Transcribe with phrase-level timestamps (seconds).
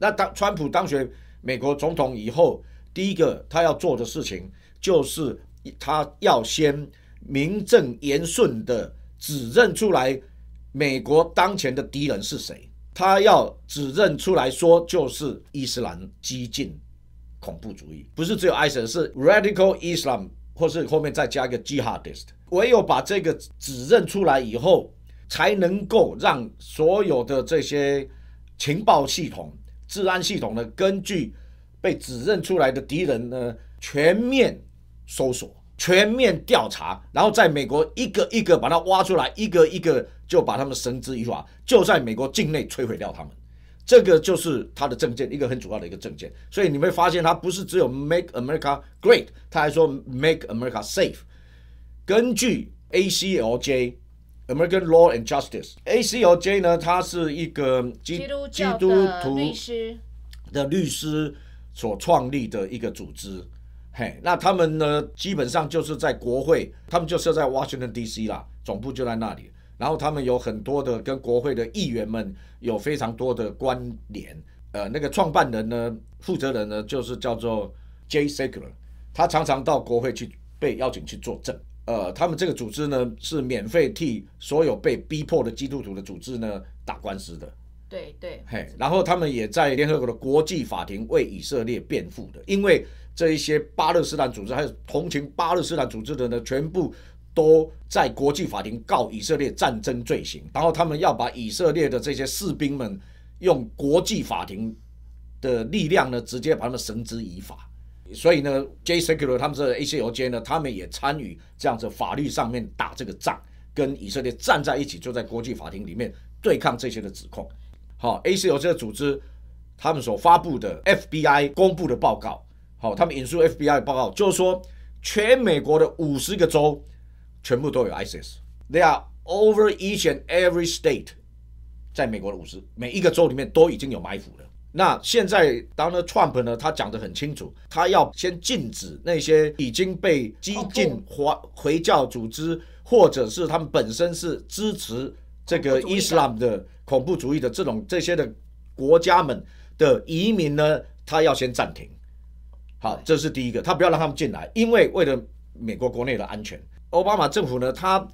[0.00, 1.08] 那当川普当选
[1.42, 2.64] 美国总统以后，
[2.94, 5.38] 第一个他要做的事情就是
[5.78, 6.88] 他要先
[7.20, 10.18] 名正言顺的指认出来
[10.72, 12.66] 美国当前的敌人是谁。
[12.94, 16.76] 他要指认出来说，就是伊斯兰激进
[17.38, 22.28] 恐怖主义，不是只有 ISIS，是 Radical Islam，或是后面再加一个 Jihadist。
[22.50, 24.92] 唯有把这个指认出来以后，
[25.28, 28.08] 才能够让所有的这些
[28.58, 29.52] 情报系统、
[29.90, 31.34] 治安系统呢，根据
[31.80, 34.58] 被指认出来的敌人呢，全面
[35.06, 40.08] 搜索、全面调查，然后在美国一个一个把它挖出来，一个一个。
[40.30, 43.32] 就把他们绳之以法，就在美国境内摧毁掉他们，
[43.84, 46.32] 这个就是他的政见，一个很主要的一个政见。
[46.52, 51.16] 所以你会发现，他不是只有 Make America Great，他还说 Make America Safe。
[52.06, 53.94] 根据 ACLJ
[54.50, 58.18] American Law and Justice，ACLJ 呢，它是一个基
[58.50, 58.90] 基督
[59.22, 59.96] 徒律师
[60.52, 61.32] 的律师
[61.72, 63.46] 所创立的一个组织。
[63.92, 68.26] 嘿，那他们呢，基本上就是在国会，他们就设在 Washington D.C.
[68.26, 69.52] 啦，总部就在那里。
[69.78, 74.36] 然后他们有很多的跟国会的议员们有非常多的关联。
[74.72, 77.72] 呃，那个创办人呢，负责人呢，就是叫做
[78.08, 78.72] Jay Sekular，
[79.14, 81.56] 他常常到国会去被邀请去作证。
[81.90, 87.52] 呃，他们这个组织呢，是免费替所有被逼迫的基督徒的组织呢打官司的。
[87.88, 88.44] 对对。
[88.46, 96.94] 嘿，然后他们也在联合国的国际法庭为以色列辩护的，因为这一些巴勒斯坦组织还有同情巴勒斯坦组织的呢，全部。
[97.32, 102.98] 都在国际法庭告以色列战争罪行，然后他们要把以色列的这些士兵们
[103.38, 104.76] 用国际法庭
[105.40, 107.69] 的力量呢，直接把他们绳之以法。
[108.14, 109.00] 所以呢，J.
[109.00, 113.40] Secular 他们这 ACOJ 呢，他们也参与这样子法律上面打这个仗，
[113.74, 117.48] 跟以色列站在一起，就在国际法庭里面对抗这些的指控。
[117.96, 119.20] 好，ACLJ 这个组织
[119.76, 122.44] 他们所发布的 FBI 公布的报告，
[122.78, 124.60] 好，他们引述 FBI 报告，就是说
[125.02, 126.82] 全美国的五十个州。
[127.42, 131.06] 全部都有 ISIS，They are over each and every state，
[131.94, 134.44] 在美国的五十每一个州里面都已经有埋伏了。
[134.72, 145.12] 那现在 Donald Trump 呢，他讲得很清楚，他要先禁止那些已经被激进回回教组织，或者是他们本身是支持
[145.44, 148.32] 这个伊斯兰的恐怖主义的这种这些的
[148.76, 149.44] 国家们
[149.76, 151.90] 的移民呢，他要先暂停。
[152.78, 155.20] 好，这是第一个，他不要让他们进来，因为为了
[155.52, 156.62] 美国国内的安全。
[156.90, 158.06] 奥巴马政府呢，他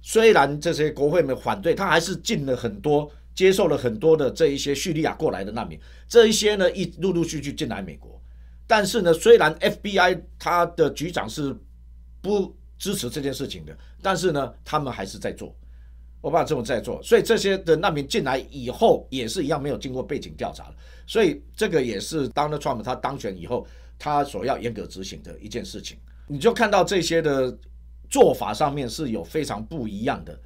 [0.00, 5.78] 虽然这些国会们反对，他还是进了很多，接受了很多的这一些叙利亚过来的难民，
[6.08, 8.20] 这一些呢，一陆陆续续进来美国。
[8.66, 11.56] 但是呢，虽然 FBI 他的局长是
[12.20, 15.54] 不支持这件事情的，但是呢，他们还是在做，
[16.22, 17.00] 奥巴马政府在做。
[17.00, 20.74] 所以这些的难民进来以后，也是一样没有经过背景调查。
[21.06, 23.64] 所以这个也是 Donald Trump 他当选以后，
[24.00, 25.96] 他所要严格执行的一件事情。
[26.26, 27.56] 你就看到这些的。
[28.10, 30.40] 做法上面是有非常不一样的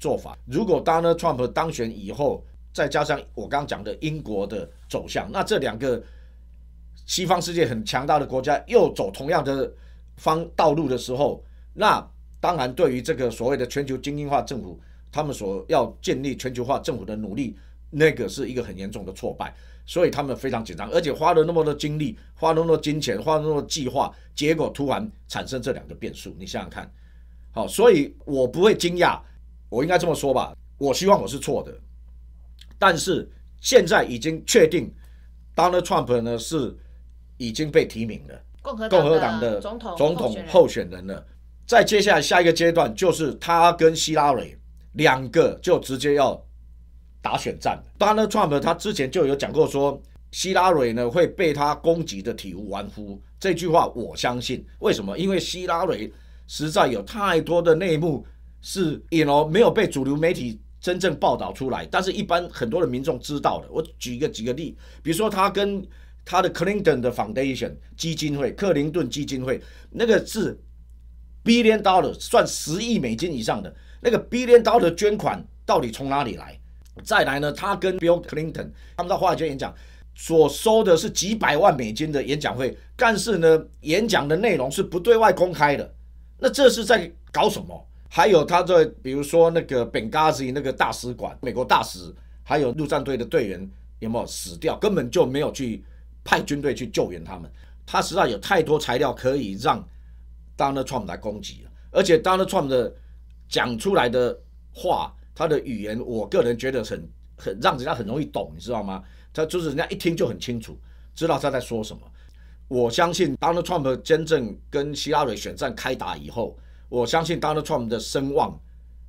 [0.00, 0.36] 做法。
[0.46, 6.02] 如果 Donald Trump 当选以后，再加上我刚刚讲的英国的走向，那这两个
[7.06, 9.72] 西方世界很强大的国家又走同样的
[10.16, 11.44] 方道路的时候，
[11.74, 12.04] 那
[12.40, 14.80] 当然对于这个所谓的全球精英化政府，
[15.12, 17.56] 他们所要建立全球化政府的努力，
[17.90, 19.54] 那个是一个很严重的挫败。
[19.86, 26.88] 所以他们非常紧张，而且花了那么多精力，花那么多金钱，花那么多计划，结果突然产生这两个变数，你想想看。
[27.50, 29.18] 好，所以我不会惊讶，
[29.70, 30.52] 我应该这么说吧。
[30.76, 31.72] 我希望我是错的，
[32.78, 33.26] 但是
[33.60, 34.92] 现在已经确定
[35.54, 36.76] ，Donald Trump 呢是
[37.36, 41.24] 已经被提名了，共和共和党的总统总统候选人了。
[41.66, 44.58] 在接下来下一个阶段，就是他跟希拉蕊
[44.94, 46.42] 两个就直接要
[47.22, 47.80] 打选战。
[47.98, 50.02] Donald Trump 他之前就有讲过说，
[50.32, 53.22] 希拉蕊呢会被他攻击的体无完肤。
[53.38, 55.16] 这句话我相信，为什么？
[55.16, 56.12] 因为希拉蕊。
[56.52, 58.26] 实在有太多的内幕
[58.62, 63.68] 是，you know 没有被主流媒体真正报道出来，但是一般很多的民众知道的。
[63.70, 65.86] 我举一个几个例，比如说他跟
[66.24, 70.58] 他的 Clinton 的 Foundation 基金会，克林顿基金会，那个是
[71.44, 76.58] billion dollar 算十亿美金以上的那个 billion dollar 捐款到底从哪里来？
[77.02, 79.74] 再来呢，他跟 Bill Clinton 他们到华尔街演讲，
[80.14, 85.94] 所收的是几百万美金的演讲费，但是呢，演讲的内容是不对外公开的。
[86.38, 87.86] 那这是在搞什么？
[88.12, 92.12] 还有他在，比如说那个 Benghazi 那个大使馆，美国大使，
[92.42, 93.70] 还有陆战队的队员
[94.00, 94.76] 有没有死掉？
[94.78, 95.84] 根本就没有去
[96.24, 97.48] 派军队去救援他们。
[97.86, 99.88] 他实在有太多材料可以让
[100.56, 101.70] Donald Trump 来攻击了。
[101.92, 102.92] 而且 Donald Trump 的
[103.48, 104.36] 讲出来的
[104.72, 109.04] 话，他的语言，我个人觉得很很让人家很容易懂，你知道吗？
[109.32, 110.76] 他就是人家一听就很清楚，
[111.14, 112.02] 知道他在说什么。
[112.66, 116.58] 我相信 Donald Trump 真正跟希拉蕊选战开打以后，
[116.90, 118.54] 我相信 Donald Trump 的声望，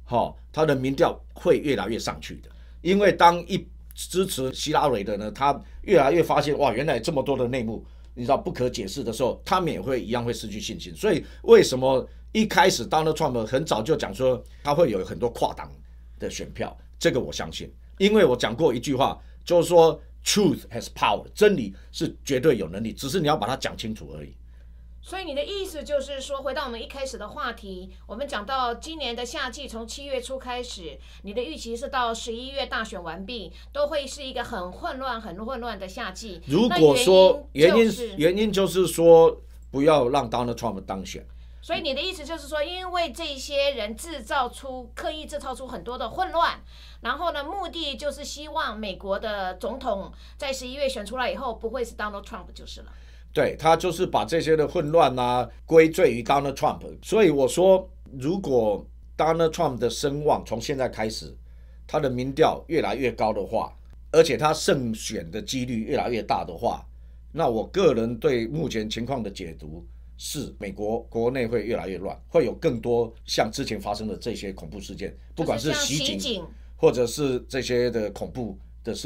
[0.06, 2.50] 哈，他的民调会越来越上去的。
[2.82, 7.84] 因为当一支持希拉蕊的呢，他越来越发现哇，原来这么多的内幕，
[8.14, 10.96] 你知道不可解释的时候，他们也会一样会失去信心。
[10.96, 15.70] 所以为什么一开始 Donald Trump 很早就讲说他会有很多跨党
[16.18, 16.74] 的选票？
[16.98, 20.02] 这个我相信，因为我讲过一句话，就是说。
[20.24, 24.32] Truth has power，真理是绝对有能力，只是你要把它讲清楚而已。
[25.04, 36.40] 所以你的意思就是说，回到我们一开始的话题，我们讲到今年的夏季从七月初开始，你的预期是到十一月大选完毕，都会是一个很混乱、很混乱的夏季。
[36.46, 41.26] 如果说原因原因就是说，不要让 Donald Trump 当选。
[41.64, 46.60] 所以你的意思就是说，因为这些人制造出刻意制造出很多的混乱，
[47.02, 52.92] 然后呢，目的就是希望美国的总统在十一月选出来以后，不会是 Donald Trump 就是了。
[53.34, 56.82] 对他就是把这些的混乱啊归罪于 Donald Trump。
[57.02, 57.90] 所以我说，
[58.20, 58.86] 如果
[59.18, 61.36] Donald Trump 的声望从现在开始，
[61.88, 63.76] 他的民调越来越高的话，
[64.12, 66.86] 而且他胜选的几率越来越大的话，
[67.32, 69.86] 那我个人对目前情况的解读。
[70.24, 76.46] 是美国国内会越来越乱，会有更多像之前发生的这些恐怖事件，不管是袭警，
[76.76, 79.00] 或者是这些的恐怖的事。